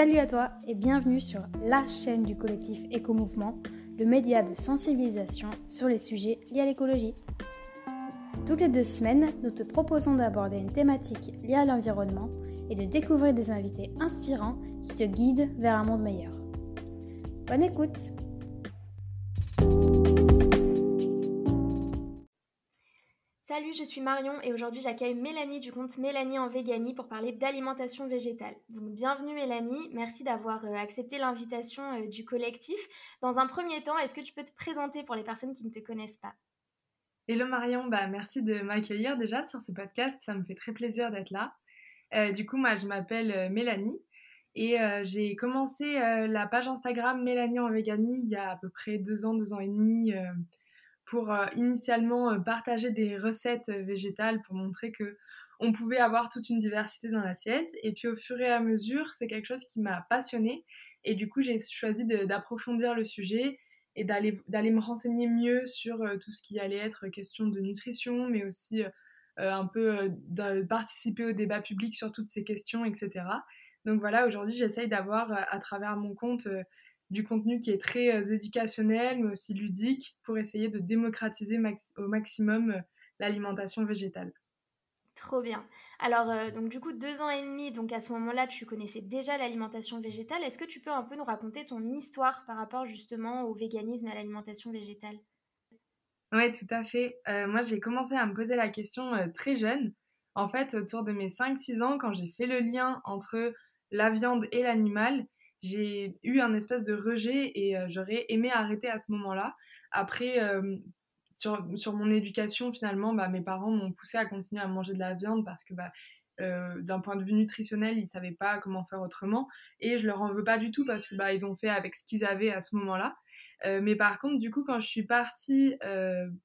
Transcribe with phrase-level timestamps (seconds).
[0.00, 3.58] Salut à toi et bienvenue sur la chaîne du collectif Éco-Mouvement,
[3.98, 7.14] le média de sensibilisation sur les sujets liés à l'écologie.
[8.46, 12.30] Toutes les deux semaines, nous te proposons d'aborder une thématique liée à l'environnement
[12.70, 16.32] et de découvrir des invités inspirants qui te guident vers un monde meilleur.
[17.46, 18.14] Bonne écoute
[23.50, 27.32] Salut, je suis Marion et aujourd'hui j'accueille Mélanie du compte Mélanie en Véganie pour parler
[27.32, 28.54] d'alimentation végétale.
[28.68, 32.78] Donc bienvenue Mélanie, merci d'avoir euh, accepté l'invitation euh, du collectif.
[33.22, 35.70] Dans un premier temps, est-ce que tu peux te présenter pour les personnes qui ne
[35.72, 36.32] te connaissent pas?
[37.26, 41.10] Hello Marion, bah, merci de m'accueillir déjà sur ce podcast, ça me fait très plaisir
[41.10, 41.52] d'être là.
[42.14, 43.98] Euh, du coup, moi je m'appelle Mélanie
[44.54, 48.98] et j'ai commencé la page Instagram Mélanie en Véganie il y a à peu près
[48.98, 50.12] deux ans, deux ans et demi
[51.10, 55.18] pour euh, initialement euh, partager des recettes euh, végétales pour montrer que
[55.58, 57.68] on pouvait avoir toute une diversité dans l'assiette.
[57.82, 60.64] Et puis au fur et à mesure, c'est quelque chose qui m'a passionnée.
[61.04, 63.58] Et du coup, j'ai choisi d'approfondir le sujet
[63.94, 68.46] et d'aller me renseigner mieux sur tout ce qui allait être question de nutrition, mais
[68.46, 68.84] aussi
[69.36, 70.10] un peu
[70.66, 73.10] participer au débat public sur toutes ces questions, etc.
[73.84, 76.48] Donc voilà, aujourd'hui, j'essaye d'avoir à travers mon compte
[77.10, 81.58] du contenu qui est très euh, éducationnel, mais aussi ludique, pour essayer de démocratiser
[81.96, 82.80] au maximum euh,
[83.18, 84.32] l'alimentation végétale.
[85.16, 85.66] Trop bien.
[85.98, 89.02] Alors, euh, donc du coup, deux ans et demi, donc à ce moment-là, tu connaissais
[89.02, 90.42] déjà l'alimentation végétale.
[90.44, 94.06] Est-ce que tu peux un peu nous raconter ton histoire par rapport justement au véganisme
[94.06, 95.18] et à l'alimentation végétale?
[96.32, 97.16] Oui, tout à fait.
[97.26, 99.92] moi, j'ai commencé à me poser la question très jeune.
[100.36, 103.52] En fait, autour de mes 5-6 ans, quand j'ai fait le lien entre
[103.90, 105.26] la viande et l'animal,
[105.62, 109.56] j'ai eu un espèce de rejet et euh, j'aurais aimé arrêter à ce moment-là.
[109.90, 110.76] Après, euh,
[111.38, 114.98] sur, sur, mon éducation, finalement, bah, mes parents m'ont poussé à continuer à manger de
[114.98, 115.92] la viande parce que bah,
[116.40, 119.48] euh, d'un point de vue nutritionnel, ils ne savaient pas comment faire autrement.
[119.80, 121.94] Et je leur en veux pas du tout parce que bah, ils ont fait avec
[121.94, 123.16] ce qu'ils avaient à ce moment-là.
[123.64, 125.74] mais par contre, du coup, quand je suis partie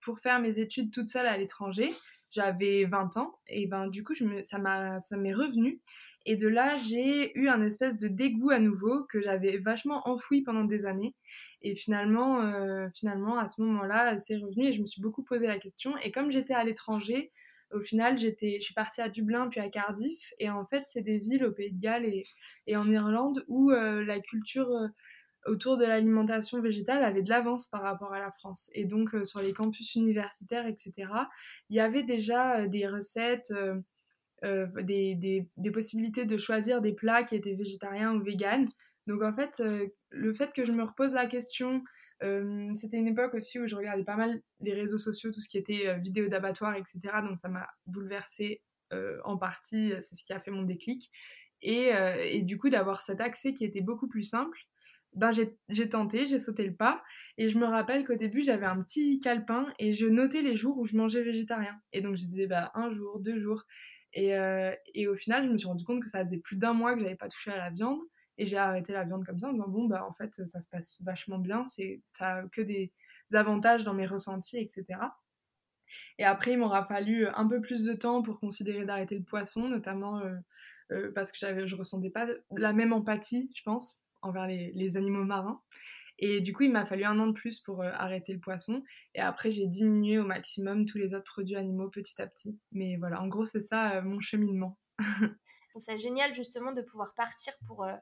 [0.01, 1.89] pour faire mes études toute seule à l'étranger,
[2.31, 5.79] j'avais 20 ans et ben du coup je me, ça m'est revenu
[6.25, 10.41] et de là, j'ai eu un espèce de dégoût à nouveau que j'avais vachement enfoui
[10.41, 11.13] pendant des années.
[11.61, 15.45] Et finalement, euh, finalement à ce moment-là, c'est revenu et je me suis beaucoup posé
[15.45, 15.95] la question.
[15.99, 17.31] Et comme j'étais à l'étranger,
[17.71, 20.33] au final, je suis partie à Dublin puis à Cardiff.
[20.39, 22.23] Et en fait, c'est des villes au Pays de Galles et,
[22.65, 24.87] et en Irlande où euh, la culture euh,
[25.45, 28.71] autour de l'alimentation végétale avait de l'avance par rapport à la France.
[28.73, 30.93] Et donc, sur les campus universitaires, etc.,
[31.69, 33.53] il y avait déjà des recettes
[34.45, 38.69] euh, des, possibilités de choisir des plats qui étaient végétariens ou véganes.
[39.07, 41.83] Donc en fait, euh, le fait que je me repose la question,
[42.23, 45.49] euh, c'était une époque aussi où je regardais pas mal les réseaux sociaux, tout ce
[45.49, 46.99] qui était vidéo d'abattoir, etc.
[47.21, 48.61] Donc ça m'a bouleversée
[49.25, 51.11] en partie, c'est ce qui a fait mon déclic.
[51.61, 51.89] Et,
[52.19, 54.57] et du coup, d'avoir cet accès qui était beaucoup plus simple,
[55.15, 57.01] ben j'ai tenté, j'ai sauté le pas.
[57.37, 60.77] Et je me rappelle qu'au début, j'avais un petit calepin et je notais les jours
[60.77, 61.79] où je mangeais végétarien.
[61.93, 63.63] Et donc, je disais bah, un jour, deux jours.
[64.17, 66.95] Euh, et, au final, je me suis rendu compte que ça faisait plus d'un mois
[66.95, 67.99] que j'avais pas touché à la viande.
[68.37, 70.69] Et j'ai arrêté la viande comme ça en disant, bon, bah en fait, ça se
[70.69, 71.65] passe vachement bien.
[71.69, 72.91] C'est, ça a que des
[73.33, 74.99] avantages dans mes ressentis, etc.
[76.17, 79.69] Et après, il m'aura fallu un peu plus de temps pour considérer d'arrêter le poisson,
[79.69, 80.35] notamment euh,
[80.91, 84.97] euh, parce que j'avais, je ressentais pas la même empathie, je pense, envers les, les
[84.97, 85.61] animaux marins.
[86.19, 88.83] Et du coup, il m'a fallu un an de plus pour euh, arrêter le poisson.
[89.13, 92.57] Et après, j'ai diminué au maximum tous les autres produits animaux petit à petit.
[92.71, 94.77] Mais voilà, en gros, c'est ça euh, mon cheminement.
[95.77, 97.93] c'est génial justement de pouvoir partir pour, euh,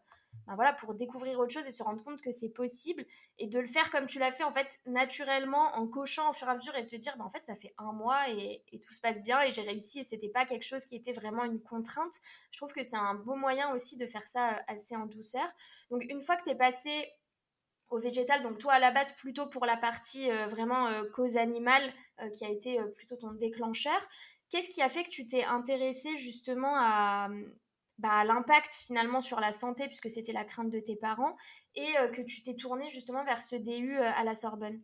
[0.48, 3.06] ben voilà, pour découvrir autre chose et se rendre compte que c'est possible
[3.40, 6.48] et de le faire comme tu l'as fait en fait naturellement en cochant au fur
[6.48, 8.80] et à mesure et te dire ben, en fait ça fait un mois et, et
[8.80, 11.46] tout se passe bien et j'ai réussi et c'était pas quelque chose qui était vraiment
[11.46, 12.14] une contrainte.
[12.52, 15.48] Je trouve que c'est un beau moyen aussi de faire ça assez en douceur.
[15.90, 17.12] Donc une fois que tu es passé
[17.94, 18.44] au végétal.
[18.44, 22.30] Donc toi à la base plutôt pour la partie euh, vraiment euh, cause animale euh,
[22.30, 24.00] qui a été plutôt ton déclencheur.
[24.50, 27.30] Qu'est-ce qui a fait que tu t'es intéressé justement à,
[27.98, 31.36] bah, à l'impact finalement sur la santé puisque c'était la crainte de tes parents
[31.76, 34.80] et que tu t'es tourné justement vers ce DU à la Sorbonne?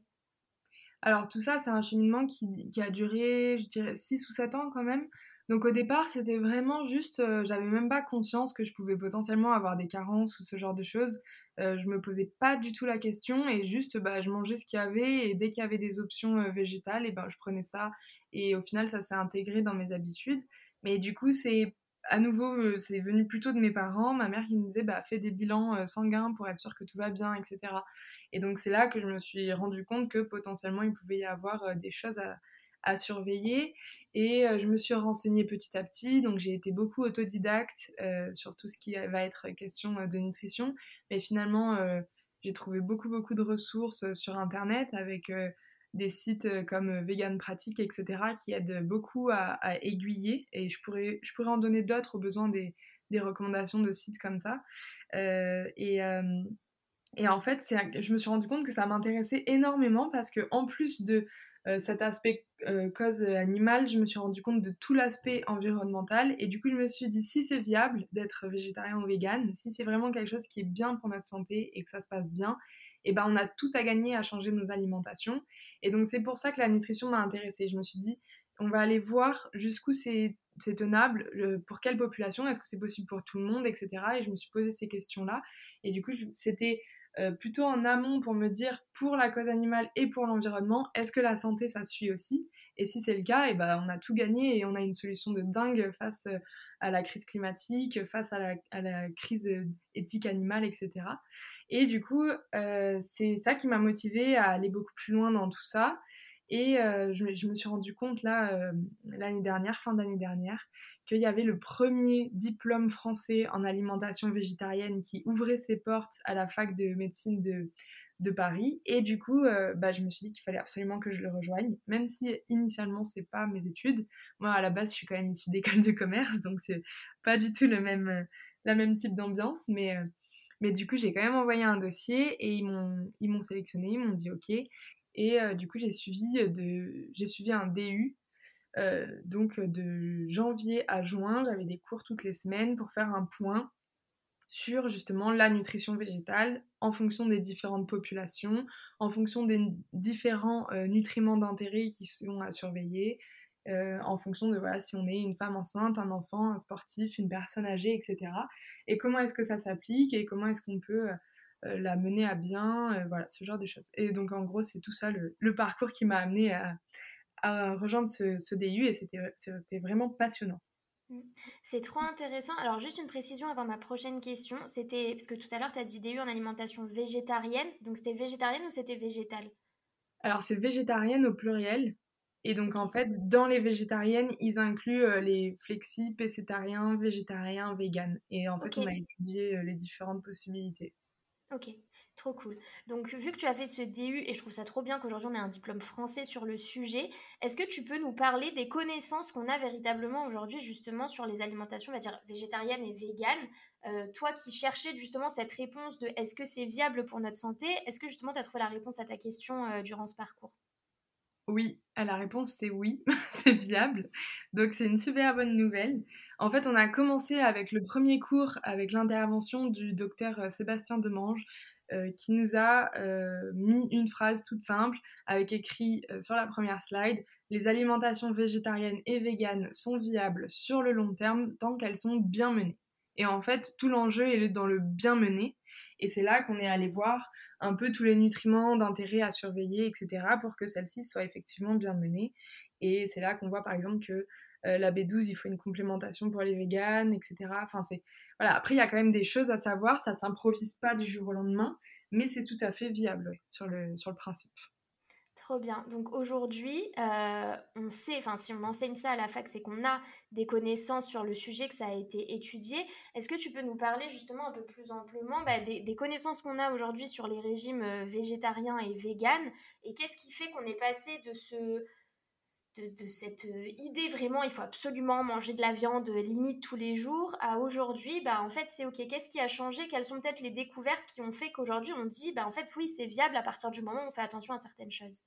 [1.03, 4.55] Alors tout ça, c'est un cheminement qui, qui, a duré, je dirais, 6 ou 7
[4.55, 5.07] ans quand même.
[5.49, 9.51] Donc au départ, c'était vraiment juste, euh, j'avais même pas conscience que je pouvais potentiellement
[9.51, 11.19] avoir des carences ou ce genre de choses.
[11.59, 14.65] Euh, je me posais pas du tout la question et juste, bah, je mangeais ce
[14.67, 17.37] qu'il y avait et dès qu'il y avait des options euh, végétales, et ben je
[17.39, 17.91] prenais ça
[18.31, 20.43] et au final, ça s'est intégré dans mes habitudes.
[20.83, 24.55] Mais du coup, c'est à nouveau, c'est venu plutôt de mes parents, ma mère qui
[24.55, 27.83] me disait, bah, fais des bilans sanguins pour être sûr que tout va bien, etc.
[28.33, 31.25] Et donc c'est là que je me suis rendu compte que potentiellement il pouvait y
[31.25, 32.19] avoir des choses
[32.83, 33.73] à surveiller.
[34.15, 37.91] Et je me suis renseignée petit à petit, donc j'ai été beaucoup autodidacte
[38.33, 40.73] sur tout ce qui va être question de nutrition.
[41.11, 41.77] Mais finalement,
[42.41, 45.31] j'ai trouvé beaucoup, beaucoup de ressources sur Internet avec
[45.93, 48.05] des sites comme Vegan Pratique, etc.,
[48.43, 50.47] qui aident beaucoup à, aiguiller.
[50.53, 52.73] Et je pourrais, je pourrais en donner d'autres au besoin des,
[53.11, 54.63] des, recommandations de sites comme ça.
[55.13, 56.01] et,
[57.17, 60.65] et en fait, je me suis rendu compte que ça m'intéressait énormément parce que en
[60.65, 61.27] plus de
[61.67, 66.35] euh, cet aspect euh, cause animale, je me suis rendu compte de tout l'aspect environnemental
[66.39, 69.71] et du coup je me suis dit si c'est viable d'être végétarien ou vegan, si
[69.71, 72.29] c'est vraiment quelque chose qui est bien pour notre santé et que ça se passe
[72.31, 72.57] bien,
[73.05, 75.41] et eh ben on a tout à gagner à changer nos alimentations.
[75.83, 77.69] Et donc c'est pour ça que la nutrition m'a intéressée.
[77.69, 78.19] Je me suis dit
[78.59, 80.35] on va aller voir jusqu'où c'est
[80.77, 81.31] tenable,
[81.65, 83.89] pour quelle population, est-ce que c'est possible pour tout le monde, etc.
[84.19, 85.41] Et je me suis posé ces questions-là.
[85.83, 86.81] Et du coup, c'était
[87.19, 91.11] euh, plutôt en amont pour me dire pour la cause animale et pour l'environnement, est-ce
[91.11, 92.49] que la santé ça suit aussi?
[92.77, 94.79] Et si c'est le cas, et eh ben, on a tout gagné et on a
[94.79, 96.39] une solution de dingue face euh,
[96.79, 98.39] à la crise climatique, face à
[98.81, 100.91] la, crise euh, éthique animale, etc.
[101.69, 105.61] Et du coup, c'est ça qui m'a motivée à aller beaucoup plus loin dans tout
[105.61, 105.99] ça.
[106.49, 106.77] Et
[107.13, 108.71] je, je, me suis rendu compte là,
[109.05, 110.67] l'année dernière, fin d'année dernière,
[111.05, 116.33] qu'il y avait le premier diplôme français en alimentation végétarienne qui ouvrait ses portes à
[116.33, 117.71] la fac de médecine de,
[118.19, 118.81] de Paris.
[118.85, 121.29] Et du coup, euh, bah, je me suis dit qu'il fallait absolument que je le
[121.31, 124.05] rejoigne, même si initialement c'est pas mes études.
[124.39, 126.81] Moi, à la base, je suis quand même issue d'école de commerce, donc c'est
[127.23, 128.23] pas du tout le même, euh,
[128.65, 129.67] la même type d'ambiance.
[129.67, 130.03] Mais, euh,
[130.61, 134.13] mais du coup, j'ai quand même envoyé un dossier et ils m'ont sélectionné, ils m'ont
[134.13, 134.51] dit OK.
[135.21, 138.17] Et du coup, j'ai suivi, de, j'ai suivi un DU
[138.77, 143.25] euh, donc de janvier à juin, j'avais des cours toutes les semaines pour faire un
[143.25, 143.71] point
[144.47, 148.65] sur justement la nutrition végétale en fonction des différentes populations,
[148.99, 149.59] en fonction des
[149.93, 153.19] différents euh, nutriments d'intérêt qui sont à surveiller,
[153.67, 157.17] euh, en fonction de voilà, si on est une femme enceinte, un enfant, un sportif,
[157.17, 158.31] une personne âgée, etc.
[158.87, 161.09] Et comment est-ce que ça s'applique et comment est-ce qu'on peut
[161.63, 163.89] la mener à bien, voilà, ce genre de choses.
[163.95, 166.77] Et donc en gros, c'est tout ça le parcours qui m'a amené à,
[167.41, 170.61] à rejoindre ce, DU et c'était vraiment passionnant.
[171.09, 171.21] Mm.
[171.63, 172.55] C'est trop intéressant.
[172.57, 174.57] Alors, juste une précision avant ma prochaine question.
[174.67, 177.67] C'était, parce que tout à l'heure, tu as dit DU en alimentation végétarienne.
[177.81, 179.49] Donc, c'était végétarienne ou c'était végétal?
[180.21, 181.95] Alors, c'est végétarienne au pluriel.
[182.45, 188.17] Et donc, en fait, dans les végétariennes, ils incluent euh, les flexi, pécétariens, végétariens, vegan.
[188.31, 190.93] Et en fait, on a étudié euh, les différentes possibilités.
[191.53, 191.69] Ok.
[192.15, 192.57] Trop cool.
[192.87, 195.29] Donc, vu que tu as fait ce DU, et je trouve ça trop bien qu'aujourd'hui
[195.31, 197.09] on ait un diplôme français sur le sujet,
[197.41, 201.41] est-ce que tu peux nous parler des connaissances qu'on a véritablement aujourd'hui, justement, sur les
[201.41, 203.47] alimentations, on va dire, végétariennes et véganes?
[203.87, 207.67] Euh, Toi qui cherchais justement cette réponse de est-ce que c'est viable pour notre santé,
[207.85, 210.51] est-ce que justement tu as trouvé la réponse à ta question euh, durant ce parcours?
[211.49, 214.09] Oui, la réponse c'est oui, c'est viable.
[214.53, 216.01] Donc c'est une super bonne nouvelle.
[216.37, 220.97] En fait, on a commencé avec le premier cours avec l'intervention du docteur euh, Sébastien
[220.97, 221.43] Demange,
[221.91, 226.81] euh, qui nous a euh, mis une phrase toute simple avec écrit sur la première
[226.83, 232.17] slide Les alimentations végétariennes et véganes sont viables sur le long terme tant qu'elles sont
[232.17, 232.77] bien menées.
[233.17, 235.57] Et en fait, tout l'enjeu est dans le bien mené.
[235.99, 239.85] Et c'est là qu'on est allé voir un peu tous les nutriments d'intérêt à surveiller,
[239.85, 242.33] etc., pour que celles-ci soient effectivement bien menées.
[242.81, 244.25] Et c'est là qu'on voit par exemple que
[244.63, 247.49] la B12, il faut une complémentation pour les véganes, etc.
[247.63, 248.01] Enfin, c'est
[248.39, 248.55] voilà.
[248.55, 250.01] Après, il y a quand même des choses à savoir.
[250.01, 251.77] Ça s'improvise pas du jour au lendemain,
[252.11, 254.51] mais c'est tout à fait viable sur, le, sur le principe.
[255.49, 255.83] Trop bien.
[255.89, 259.83] Donc aujourd'hui, euh, on sait, enfin si on enseigne ça à la fac, c'est qu'on
[259.83, 259.99] a
[260.31, 262.77] des connaissances sur le sujet, que ça a été étudié.
[263.15, 266.59] Est-ce que tu peux nous parler justement un peu plus amplement bah, des, connaissances qu'on
[266.59, 269.51] a aujourd'hui sur les régimes euh, végétariens et véganes?
[269.83, 271.55] Et qu'est-ce qui fait qu'on est passé de ce,
[272.77, 276.95] de, cette euh, idée vraiment, il faut absolument manger de la viande limite tous les
[276.95, 279.07] jours, à aujourd'hui, bah en fait c'est ok.
[279.07, 279.87] Qu'est-ce qui a changé?
[279.87, 282.87] Quelles sont peut-être les découvertes qui ont fait qu'aujourd'hui on dit, bah en fait oui
[282.87, 285.23] c'est viable à partir du moment où on fait attention à certaines choses?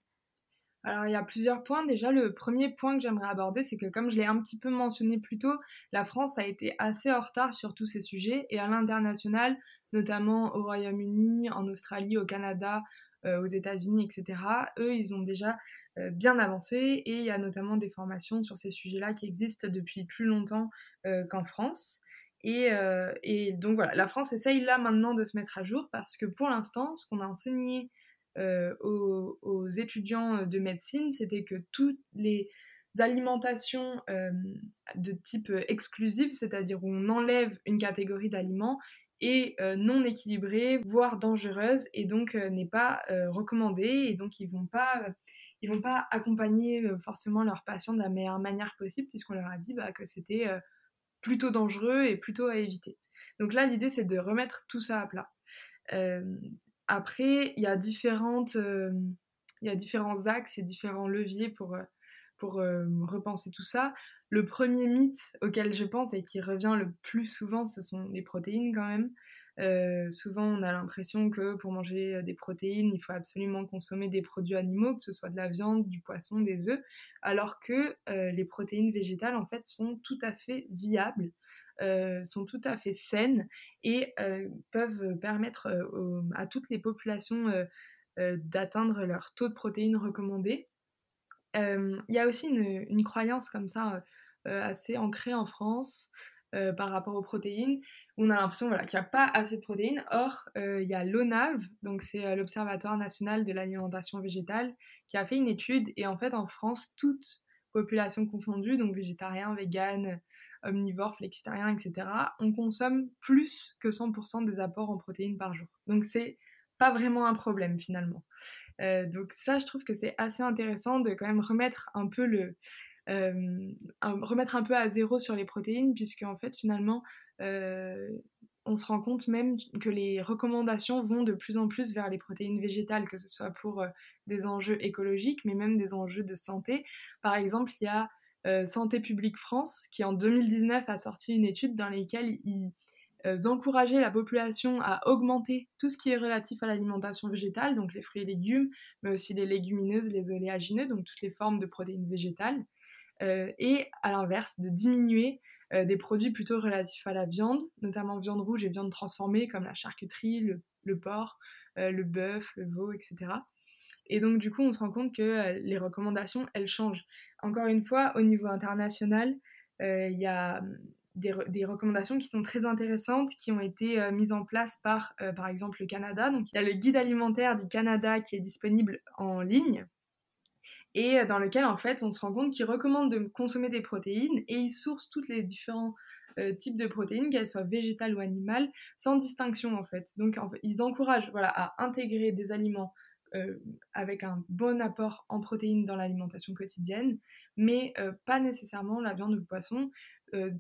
[0.85, 1.87] Alors il y a plusieurs points.
[1.87, 4.71] Déjà le premier point que j'aimerais aborder, c'est que comme je l'ai un petit peu
[4.71, 5.55] mentionné plus tôt,
[5.93, 9.57] la France a été assez en retard sur tous ces sujets et à l'international,
[9.93, 12.83] notamment au Royaume-Uni, en Australie, au Canada,
[13.25, 14.41] euh, aux États-Unis, etc.
[14.81, 15.57] Eux, ils ont déjà
[15.99, 19.69] euh, bien avancé et il y a notamment des formations sur ces sujets-là qui existent
[19.69, 20.71] depuis plus longtemps
[21.07, 22.01] euh, qu'en France.
[22.45, 22.71] Et,
[23.23, 26.27] et, donc voilà, la France essaye là maintenant de se mettre à jour parce que
[26.27, 27.89] pour l'instant, ce qu'on a enseigné
[28.37, 32.49] aux, aux, étudiants de médecine, c'était que toutes les
[32.99, 38.79] alimentations de type exclusive, c'est-à-dire où on enlève une catégorie d'aliments,
[39.25, 44.49] euh, non équilibrée, voire dangereuse, et donc euh, n'est pas euh, recommandée, et donc ils
[44.51, 45.07] vont pas
[45.69, 49.75] vont pas accompagner forcément leurs patients de la meilleure manière possible puisqu'on leur a dit
[49.75, 50.49] bah, que c'était
[51.21, 52.99] plutôt dangereux et plutôt à éviter.
[53.39, 55.31] Donc là, l'idée, c'est de remettre tout ça à plat.
[56.93, 61.77] Après, il y a différentes, il y a différents axes et différents leviers pour
[62.39, 63.95] pour repenser tout ça.
[64.29, 68.23] Le premier mythe auquel je pense et qui revient le plus souvent, ce sont les
[68.23, 69.11] protéines quand même.
[69.61, 74.09] Euh, souvent, on a l'impression que pour manger euh, des protéines, il faut absolument consommer
[74.09, 76.81] des produits animaux, que ce soit de la viande, du poisson, des œufs,
[77.21, 81.31] alors que euh, les protéines végétales, en fait, sont tout à fait viables,
[82.25, 83.49] sont tout à fait saines
[83.83, 84.15] et
[84.71, 85.69] peuvent permettre
[86.35, 87.53] à toutes les populations
[88.17, 90.69] d'atteindre leur taux de protéines recommandé.
[91.55, 94.05] Il y a aussi une, croyance comme ça
[94.45, 96.11] assez ancrée en France
[96.77, 97.81] par rapport aux protéines
[98.19, 100.05] on a l'impression voilà, qu'il n'y a pas assez de protéines.
[100.11, 104.75] Or, euh, il y a l'ONAV, donc c'est euh, l'Observatoire national de l'alimentation végétale,
[105.09, 105.93] qui a fait une étude.
[105.97, 107.25] Et en fait, en France, toute
[107.73, 110.21] population confondue, donc végétarien, vegan,
[110.63, 112.07] omnivore, flexitarien, etc.,
[112.39, 115.69] on consomme plus que 100% des apports en protéines par jour.
[115.87, 116.39] Donc, c'est
[116.79, 118.25] pas vraiment un problème finalement.
[118.81, 122.27] Euh, donc, ça, je trouve que c'est assez intéressant de quand même remettre un peu
[122.27, 122.57] le.
[124.03, 127.03] remettre un peu à zéro sur les protéines, puisque en fait, finalement,
[127.41, 128.09] euh,
[128.65, 132.19] on se rend compte même que les recommandations vont de plus en plus vers les
[132.19, 133.89] protéines végétales, que ce soit pour euh,
[134.27, 136.85] des enjeux écologiques, mais même des enjeux de santé.
[137.23, 138.09] Par exemple, il y a
[138.47, 142.73] euh, Santé publique France qui en 2019 a sorti une étude dans laquelle ils
[143.47, 148.03] encourageaient la population à augmenter tout ce qui est relatif à l'alimentation végétale, donc les
[148.03, 148.69] fruits et légumes,
[149.03, 152.65] mais aussi les légumineuses, les oléagineux, donc toutes les formes de protéines végétales,
[153.21, 155.41] et à l'inverse, de diminuer
[155.75, 159.65] euh, des produits plutôt relatifs à la viande, notamment viande rouge et viande transformée comme
[159.65, 160.41] la charcuterie,
[160.85, 161.39] le, porc,
[161.79, 163.17] euh, le bœuf, le veau, etc.
[164.07, 167.05] Et donc du coup, on se rend compte que euh, les recommandations, elles changent.
[167.43, 169.35] Encore une fois, au niveau international,
[169.81, 170.79] il y a hum,
[171.17, 175.79] des, recommandations qui sont très intéressantes, qui ont été mises en place par, par exemple,
[175.81, 176.31] le Canada.
[176.31, 179.87] Donc, il y a le guide alimentaire du Canada qui est disponible en ligne,
[180.95, 183.81] et euh, dans lequel en fait on se rend compte qu'ils recommandent de consommer des
[183.81, 185.95] protéines et ils sourcent tous les différents
[186.39, 188.69] euh, types de protéines, qu'elles soient végétales ou animales,
[188.99, 190.11] sans distinction en fait.
[190.17, 192.95] Donc ils encouragent voilà, à intégrer des aliments
[193.35, 193.59] euh,
[193.95, 197.19] avec un bon apport en protéines dans l'alimentation quotidienne,
[197.57, 197.95] mais
[198.25, 199.91] pas nécessairement la viande ou le poisson.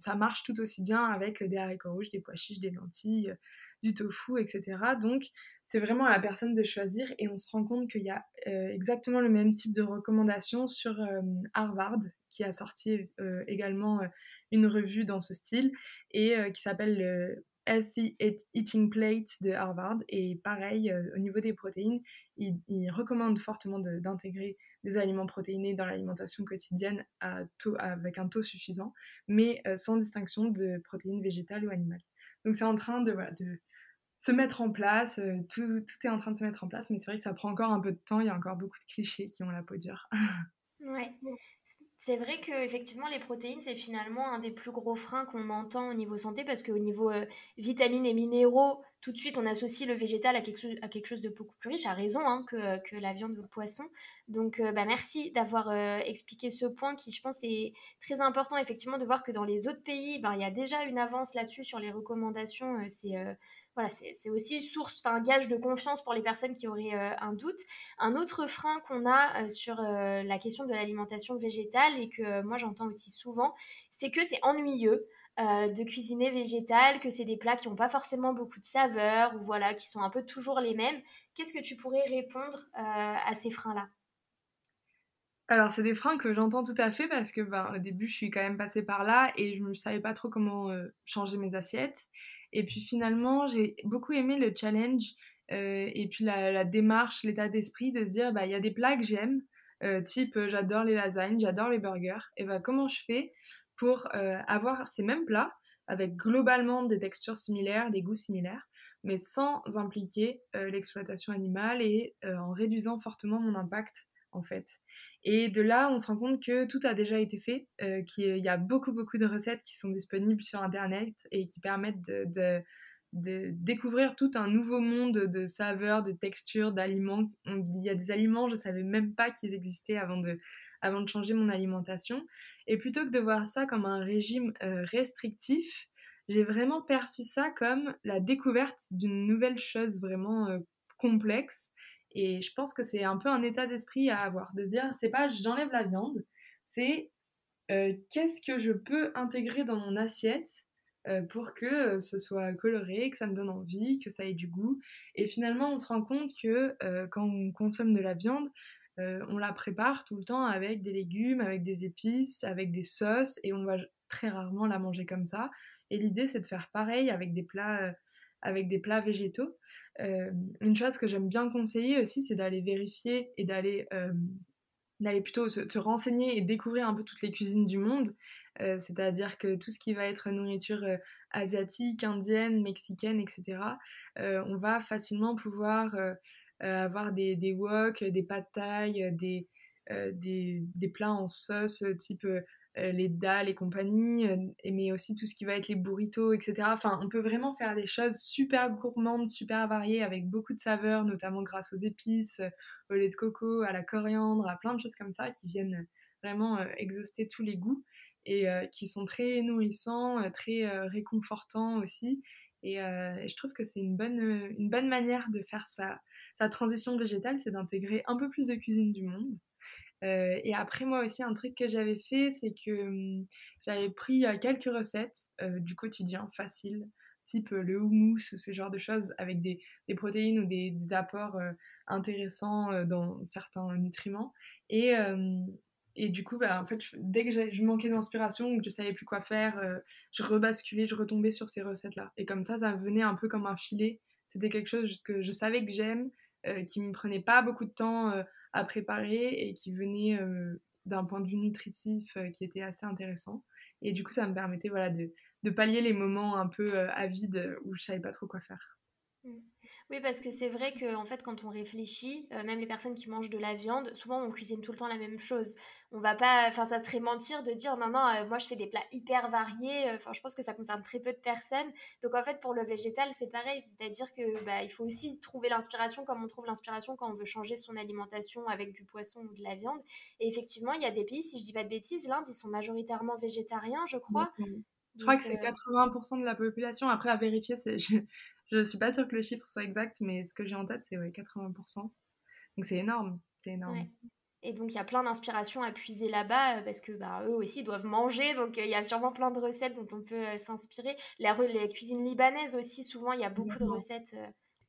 [0.00, 3.34] ça marche tout aussi bien avec des haricots rouges, des pois chiches, des lentilles,
[3.82, 4.78] du tofu, etc.
[5.00, 5.24] Donc
[5.72, 8.26] c'est vraiment à la personne de choisir et on se rend compte qu'il y a
[8.46, 11.22] euh, exactement le même type de recommandation sur euh,
[11.54, 14.02] Harvard qui a sorti euh, également
[14.50, 15.72] une revue dans ce style
[16.10, 18.18] et qui s'appelle le Healthy
[18.52, 22.02] Eating Plate de Harvard et pareil au niveau des protéines
[22.36, 28.92] il, recommande fortement d'intégrer des aliments protéinés dans l'alimentation quotidienne avec un taux suffisant
[29.26, 32.02] mais sans distinction de protéines végétales ou animales.
[32.44, 33.16] Donc c'est en train de
[34.22, 35.18] se mettre en place.
[35.18, 37.24] Euh, tout, tout, est en train de se mettre en place, mais c'est vrai que
[37.24, 38.20] ça prend encore un peu de temps.
[38.20, 40.08] Il y a encore beaucoup de clichés qui ont la peau dure.
[40.80, 41.12] ouais.
[41.98, 45.88] C'est vrai que effectivement les protéines c'est finalement un des plus gros freins qu'on entend
[45.88, 47.24] au niveau santé parce qu'au niveau euh,
[47.58, 51.06] vitamines et minéraux tout de suite on associe le végétal à quelque chose, à quelque
[51.06, 53.84] chose de beaucoup plus riche, à raison hein, que, que, la viande ou le poisson.
[54.26, 58.98] Donc euh, bah, merci d'avoir expliqué ce point qui je pense est très important effectivement
[58.98, 61.62] de voir que dans les autres pays ben, il y a déjà une avance là-dessus
[61.62, 62.78] sur les recommandations.
[62.88, 63.14] c'est
[63.74, 67.32] voilà, c'est aussi source, enfin gage de confiance pour les personnes qui auraient euh, un
[67.32, 67.58] doute.
[67.98, 72.42] Un autre frein qu'on a euh, sur euh, la question de l'alimentation végétale et que
[72.42, 73.54] moi j'entends aussi souvent,
[73.90, 75.06] c'est que c'est ennuyeux.
[75.38, 79.38] de cuisiner végétal, que c'est des plats qui n'ont pas forcément beaucoup de saveur ou
[79.40, 81.00] voilà, qui sont un peu toujours les mêmes.
[81.34, 83.88] Qu'est-ce que tu pourrais répondre à ces freins-là?
[85.48, 88.14] Alors, c'est des freins que j'entends tout à fait parce que ben, au début, je
[88.14, 90.68] suis quand même passée par là et je ne savais pas trop comment
[91.06, 92.10] changer mes assiettes.
[92.52, 95.14] Et puis finalement, j'ai beaucoup aimé le challenge
[95.50, 98.70] euh, et puis la, démarche, l'état d'esprit de se dire, bah, il y a des
[98.70, 99.42] plats que j'aime,
[99.82, 102.30] euh, type euh, j'adore les lasagnes, j'adore les burgers.
[102.36, 103.32] Et bah, comment je fais
[103.76, 105.52] pour avoir ces mêmes plats
[105.88, 108.68] avec globalement des textures similaires, des goûts similaires,
[109.02, 114.66] mais sans impliquer l'exploitation animale et en réduisant fortement mon impact en fait.
[115.24, 118.38] Et de là, on se rend compte que tout a déjà été fait, euh, qu'il
[118.38, 122.62] y a beaucoup, beaucoup de recettes qui sont disponibles sur Internet et qui permettent de,
[123.12, 127.30] découvrir tout un nouveau monde de saveurs, de textures, d'aliments.
[127.46, 130.40] Il y a des aliments, je ne savais même pas qu'ils existaient avant de,
[130.80, 132.26] avant de changer mon alimentation.
[132.66, 135.88] Et plutôt que de voir ça comme un régime euh, restrictif,
[136.28, 140.58] j'ai vraiment perçu ça comme la découverte d'une nouvelle chose vraiment euh,
[140.98, 141.68] complexe
[142.14, 144.90] Et je pense que c'est un peu un état d'esprit à avoir, de se dire,
[144.98, 146.24] c'est pas j'enlève la viande,
[146.66, 147.10] c'est
[147.70, 150.48] euh, qu'est-ce que je peux intégrer dans mon assiette
[151.08, 154.34] euh, pour que euh, ce soit coloré, que ça me donne envie, que ça ait
[154.34, 154.80] du goût.
[155.14, 156.76] Et finalement, on se rend compte que
[157.10, 158.50] quand on consomme de la viande,
[158.98, 163.40] on la prépare tout le temps avec des légumes, avec des épices, avec des sauces,
[163.42, 163.76] et on va
[164.08, 165.50] très rarement la manger comme ça.
[165.90, 167.94] Et l'idée, c'est de faire pareil avec des plats,
[168.42, 169.56] avec des plats végétaux.
[169.98, 173.86] une chose que j'aime bien conseiller aussi, c'est d'aller vérifier et d'aller
[175.02, 178.14] d'aller plutôt se, renseigner et découvrir un peu toutes les cuisines du monde.
[178.60, 180.96] Euh, c'est-à-dire que tout ce qui va être nourriture euh,
[181.30, 183.58] asiatique, indienne, mexicaine, etc.,
[184.18, 185.94] euh, on va facilement pouvoir
[186.60, 189.48] avoir des, des wok, des pad thai, des,
[190.12, 192.40] des, des, plats en sauce type euh,
[192.76, 196.54] les dalles et compagnie, euh, mais aussi tout ce qui va être les burritos, etc.
[196.72, 201.04] Enfin, on peut vraiment faire des choses super gourmandes, super variées, avec beaucoup de saveurs,
[201.04, 202.48] notamment grâce aux épices, euh,
[202.90, 205.86] au lait de coco, à la coriandre, à plein de choses comme ça qui viennent
[206.22, 207.84] vraiment exhauster tous les goûts
[208.26, 212.22] et qui sont très nourrissants, très réconfortants aussi.
[212.62, 214.20] Et, je trouve que c'est une bonne,
[214.56, 218.92] une bonne manière de faire sa transition végétale, c'est d'intégrer un peu plus de cuisine
[218.92, 219.36] du monde.
[220.02, 223.26] Euh, et après, moi aussi, un truc que j'avais fait, c'est que hum,
[223.64, 226.88] j'avais pris euh, quelques recettes euh, du quotidien faciles,
[227.24, 231.38] type le houmous ou ce genre de choses, avec des, des protéines ou des, apports
[231.86, 234.34] intéressants dans certains nutriments.
[234.70, 234.92] Et,
[235.94, 238.92] et du coup, bah, en fait, dès que je manquais d'inspiration ou que je savais
[238.92, 239.80] plus quoi faire,
[240.10, 242.12] je rebasculais, je retombais sur ces recettes-là.
[242.16, 244.00] Et comme ça, ça venait un peu comme un filet.
[244.32, 246.10] C'était quelque chose que je savais que j'aime,
[246.66, 248.12] qui me prenait pas beaucoup de temps
[248.52, 252.86] à préparer et qui venait euh, d'un point de vue nutritif euh, qui était assez
[252.86, 253.44] intéressant.
[253.80, 256.90] Et du coup, ça me permettait voilà, de, de pallier les moments un peu euh,
[256.92, 258.78] avides où je savais pas trop quoi faire.
[259.24, 259.38] Mmh.
[259.90, 263.08] Oui, parce que c'est vrai que en fait, quand on réfléchit, même les personnes qui
[263.08, 265.54] mangent de la viande, souvent on cuisine tout le temps la même chose.
[265.94, 268.56] On va pas enfin ça serait mentir de dire non non euh, moi je fais
[268.56, 271.70] des plats hyper variés euh, enfin je pense que ça concerne très peu de personnes.
[272.02, 273.60] Donc en fait pour le végétal c'est pareil.
[273.60, 277.26] C'est-à-dire que bah, il faut aussi trouver l'inspiration comme on trouve l'inspiration quand on veut
[277.26, 279.80] changer son alimentation avec du poisson ou de la viande.
[280.18, 282.32] Et effectivement il y a des pays si je dis pas de bêtises l'Inde ils
[282.32, 284.32] sont majoritairement végétariens je crois.
[284.96, 286.88] Je crois que c'est 80% euh, de la population.
[286.88, 287.76] Après à vérifier c'est
[288.52, 290.66] je, je suis pas sûre que le chiffre soit exact mais ce que j'ai en
[290.66, 291.90] tête c'est ouais, 80%
[292.56, 293.88] donc c'est énorme c'est énorme
[294.44, 297.34] et donc, il y a plein d'inspirations à puiser là-bas euh, parce que bah, eux
[297.34, 298.34] aussi doivent manger.
[298.34, 300.96] Donc, euh, il y a sûrement plein de recettes dont on peut euh, s'inspirer.
[301.20, 304.16] Les, cuisines libanaises aussi, souvent, il y a beaucoup de recettes.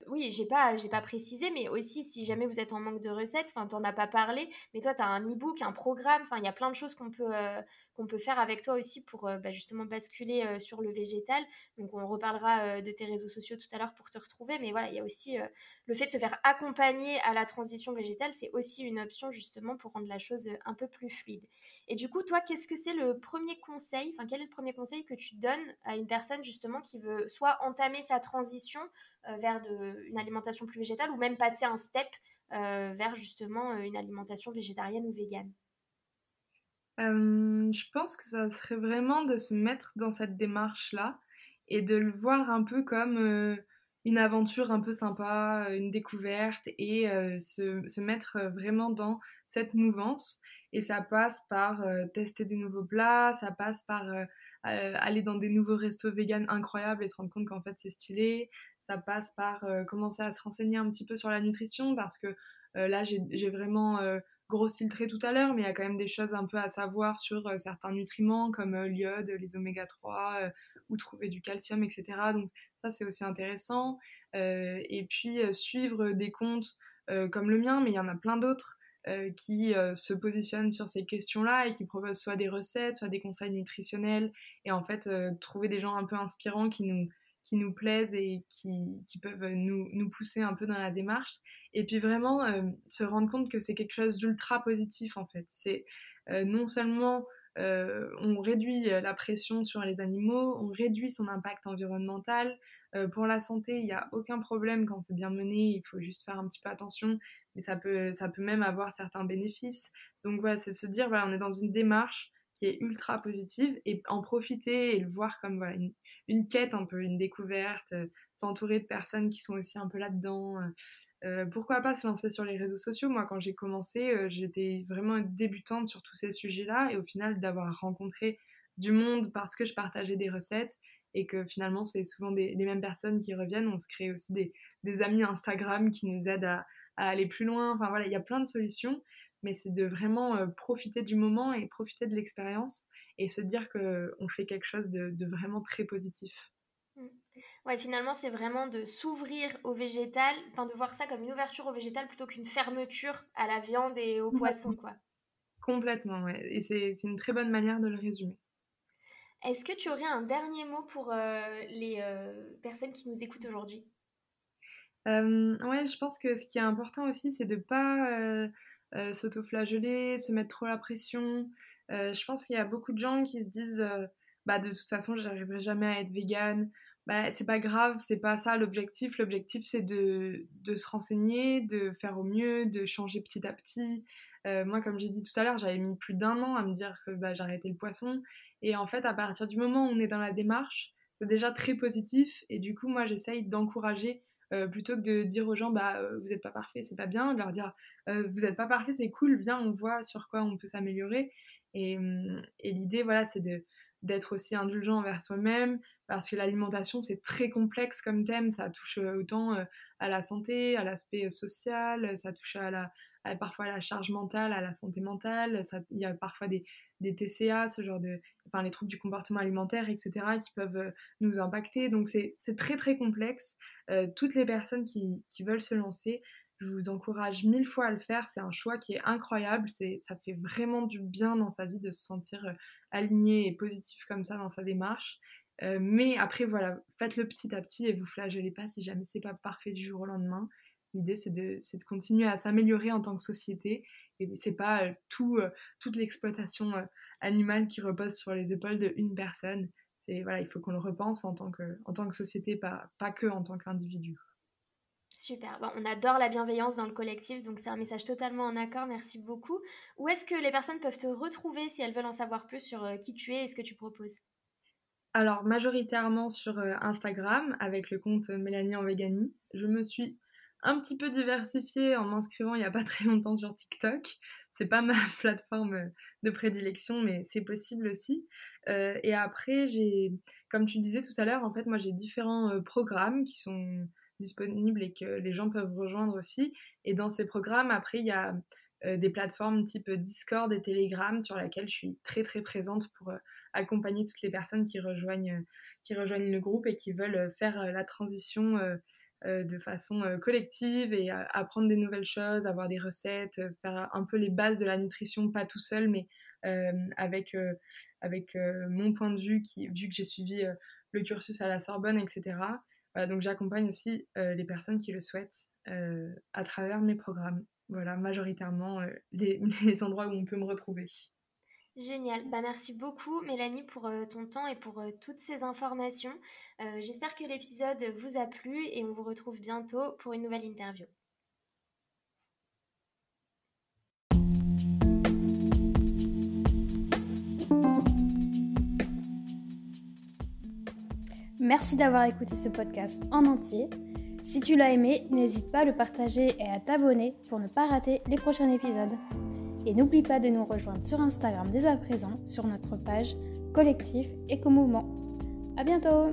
[0.08, 3.10] Oui, j'ai pas, j'ai pas précisé, mais aussi si jamais vous êtes en manque de
[3.10, 6.38] recettes, enfin, t'en as pas parlé, mais toi, tu as un e-book, un programme, enfin,
[6.38, 7.32] il y a plein de choses qu'on peut,
[7.96, 11.44] qu'on peut faire avec toi aussi pour euh, bah, justement basculer euh, sur le végétal.
[11.78, 14.72] Donc on reparlera euh, de tes réseaux sociaux tout à l'heure pour te retrouver, mais
[14.72, 15.38] voilà, il y a aussi
[15.86, 19.78] le fait de se faire accompagner à la transition végétale, c'est aussi une option justement
[19.78, 21.44] pour rendre la chose un peu plus fluide.
[21.88, 24.74] Et du coup, toi, qu'est-ce que c'est le premier conseil, enfin quel est le premier
[24.74, 28.82] conseil que tu donnes à une personne justement qui veut soit entamer sa transition
[29.40, 32.08] vers de, une alimentation plus végétale ou même passer un step
[32.52, 35.52] vers justement une alimentation végétarienne ou végane
[36.98, 41.20] je pense que ça serait vraiment de se mettre dans cette démarche-là
[41.68, 43.58] et de le voir un peu comme
[44.06, 47.08] une aventure un peu sympa, une découverte et
[47.40, 50.42] se, se, mettre vraiment dans cette mouvance.
[50.74, 51.84] Et ça passe par
[52.14, 54.06] tester des nouveaux plats, ça passe par
[54.64, 58.50] aller dans des nouveaux restos vegan incroyables et se rendre compte qu'en fait c'est stylé,
[58.88, 62.36] ça passe par commencer à se renseigner un petit peu sur la nutrition parce que
[62.76, 64.00] là j'ai vraiment
[64.54, 66.46] grossi le trait tout à l'heure, mais il y a quand même des choses un
[66.46, 70.50] peu à savoir sur euh, certains nutriments comme euh, l'iode, les oméga 3, euh,
[70.90, 72.04] ou trouver du calcium, etc.
[72.34, 72.50] Donc
[72.82, 73.98] ça, c'est aussi intéressant.
[74.34, 76.76] et puis suivre des comptes
[77.32, 78.78] comme le mien, mais il y en a plein d'autres.
[79.38, 83.52] qui se positionnent sur ces questions-là et qui proposent soit des recettes, soit des conseils
[83.52, 84.34] nutritionnels,
[84.66, 87.08] et en fait trouver des gens un peu inspirants qui nous,
[87.44, 91.38] qui nous plaisent et qui, peuvent nous, pousser un peu dans la démarche.
[91.74, 95.46] Et puis vraiment euh, se rendre compte que c'est quelque chose d'ultra positif en fait.
[95.50, 95.86] C'est
[96.30, 97.26] euh, non seulement
[97.60, 102.58] euh, on réduit la pression sur les animaux, on réduit son impact environnemental.
[103.12, 106.24] pour la santé, il n'y a aucun problème quand c'est bien mené, il faut juste
[106.24, 107.20] faire un petit peu attention,
[107.56, 109.92] mais ça peut, ça peut même avoir certains bénéfices.
[110.24, 114.02] Donc voilà, c'est se dire, on est dans une démarche qui est ultra positive et
[114.08, 115.94] en profiter et le voir comme voilà, une,
[116.28, 119.98] une quête un peu, une découverte, euh, s'entourer de personnes qui sont aussi un peu
[119.98, 120.60] là-dedans.
[120.60, 120.68] Euh,
[121.26, 125.20] euh, pourquoi pas se lancer sur les réseaux sociaux Moi, quand j'ai commencé, j'étais vraiment
[125.20, 128.40] débutante sur tous ces sujets-là et au final, d'avoir rencontré
[128.78, 130.78] du monde parce que je partageais des recettes
[131.14, 133.68] et que finalement, c'est souvent des, les mêmes personnes qui reviennent.
[133.68, 134.52] On se crée aussi des,
[134.84, 136.66] des, amis Instagram qui nous aident à,
[136.98, 137.74] à aller plus loin.
[137.74, 139.02] Enfin voilà, il y a plein de solutions,
[139.42, 142.84] mais c'est de vraiment profiter du moment et profiter de l'expérience
[143.18, 146.52] et se dire qu'on fait quelque chose de, vraiment très positif.
[146.96, 147.08] Mmh.
[147.66, 151.66] Ouais, finalement, c'est vraiment de s'ouvrir au végétal, enfin de voir ça comme une ouverture
[151.68, 154.94] au végétal plutôt qu'une fermeture à la viande et au poisson, quoi.
[155.62, 156.46] Complètement, ouais.
[156.52, 158.38] Et c'est une très bonne manière de le résumer.
[159.46, 163.46] Est-ce que tu aurais un dernier mot pour euh, les euh, personnes qui nous écoutent
[163.46, 163.86] aujourd'hui?
[165.08, 170.20] Euh, Ouais, je pense que ce qui est important aussi, c'est de ne pas s'autoflageller,
[170.20, 171.50] se mettre trop la pression.
[171.90, 173.84] je pense qu'il y a beaucoup de gens qui se disent
[174.46, 176.70] bah, de toute façon, j'arriverai jamais à être végane.
[177.06, 179.18] Bah, c'est pas grave, c'est pas ça l'objectif.
[179.18, 184.06] L'objectif, c'est de, de, se renseigner, de faire au mieux, de changer petit à petit.
[184.46, 186.98] moi, comme j'ai dit tout à l'heure, j'avais mis plus d'un an à me dire
[187.06, 188.22] que bah, j'arrêtais le poisson.
[188.64, 191.52] Et en fait, à partir du moment où on est dans la démarche, c'est déjà
[191.52, 192.44] très positif.
[192.50, 196.20] Et du coup, moi, j'essaye d'encourager euh, plutôt que de dire aux gens, bah, euh,
[196.20, 197.74] vous n'êtes pas parfait, c'est pas bien, de leur dire,
[198.08, 201.32] euh, vous n'êtes pas parfait, c'est cool, viens, on voit sur quoi on peut s'améliorer.
[201.74, 201.98] Et,
[202.60, 203.66] et l'idée, voilà, c'est de
[204.04, 208.98] d'être aussi indulgent envers soi-même, parce que l'alimentation, c'est très complexe comme thème, ça touche
[208.98, 209.66] autant
[210.00, 212.92] à la santé, à l'aspect social, ça touche à la,
[213.38, 216.66] parfois à la charge mentale, à la santé mentale, il y a parfois des,
[217.04, 220.12] des TCA, ce genre de, enfin les troubles du comportement alimentaire, etc.,
[220.42, 221.90] qui peuvent euh, nous impacter.
[221.90, 223.58] Donc c'est très très complexe.
[223.90, 226.22] Euh, toutes les personnes qui, veulent se lancer,
[226.60, 228.28] je vous encourage mille fois à le faire.
[228.30, 229.70] C'est un choix qui est incroyable.
[229.70, 232.54] C'est, ça fait vraiment du bien dans sa vie de se sentir euh,
[232.92, 235.20] aligné et positif comme ça dans sa démarche.
[235.62, 239.34] mais après, voilà, faites-le petit à petit et vous flagellez pas si jamais c'est pas
[239.34, 240.48] parfait du jour au lendemain.
[240.94, 243.84] L'idée, c'est de, de, continuer à s'améliorer en tant que société
[244.20, 245.50] et c'est pas euh, tout, euh,
[245.80, 246.84] toute l'exploitation euh,
[247.22, 249.70] animale qui repose sur les épaules d'une personne.
[250.06, 252.90] C'est voilà, il faut qu'on le repense en tant que, en tant que société, pas,
[252.98, 254.16] pas que en tant qu'individu.
[255.16, 258.56] Super, bon, on adore la bienveillance dans le collectif, donc c'est un message totalement en
[258.56, 259.60] accord, merci beaucoup.
[259.98, 262.98] Où est-ce que les personnes peuvent te retrouver si elles veulent en savoir plus sur
[263.00, 264.18] qui tu es et ce que tu proposes?
[265.14, 269.32] Alors, majoritairement sur Instagram avec le compte Mélanie en Véganie.
[269.54, 270.18] Je me suis
[270.64, 274.08] un petit peu diversifié en m'inscrivant il n'y a pas très longtemps sur TikTok.
[274.56, 275.92] C'est pas ma plateforme
[276.24, 278.26] de prédilection, mais c'est possible aussi.
[278.70, 280.14] Euh, et après, j'ai,
[280.50, 283.88] comme tu disais tout à l'heure, en fait, moi j'ai différents euh, programmes qui sont
[284.20, 286.54] disponibles et que les gens peuvent rejoindre aussi.
[286.86, 288.36] Et dans ces programmes, après, il y a
[288.86, 293.12] euh, des plateformes type Discord et Telegram sur lesquelles je suis très très présente pour
[293.54, 295.44] accompagner toutes les personnes qui rejoignent,
[295.84, 298.60] qui rejoignent le groupe et qui veulent faire la transition
[299.26, 304.04] de façon euh, collective et apprendre des nouvelles choses, avoir des recettes, euh, faire un
[304.04, 306.08] peu les bases de la nutrition, pas tout seul, mais
[306.98, 307.38] avec,
[308.02, 308.36] avec
[308.70, 310.44] mon point de vue, qui, vu que j'ai suivi
[310.92, 312.36] le cursus à la Sorbonne, etc.
[313.08, 317.46] donc j'accompagne aussi les personnes qui le souhaitent à travers mes programmes.
[317.70, 318.82] Voilà, majoritairement
[319.14, 320.88] les, endroits où on peut me retrouver.
[321.76, 322.24] Génial.
[322.30, 326.14] Bah, merci beaucoup Mélanie pour euh, ton temps et pour euh, toutes ces informations.
[326.62, 330.46] Euh, j'espère que l'épisode vous a plu et on vous retrouve bientôt pour une nouvelle
[330.46, 330.86] interview.
[341.40, 343.68] Merci d'avoir écouté ce podcast en entier.
[344.22, 347.68] Si tu l'as aimé, n'hésite pas à le partager et à t'abonner pour ne pas
[347.68, 348.98] rater les prochains épisodes.
[349.66, 353.16] Et n'oublie pas de nous rejoindre sur Instagram dès à présent sur notre page
[353.54, 354.86] Collectif Éco-Mouvement.
[355.58, 356.12] A bientôt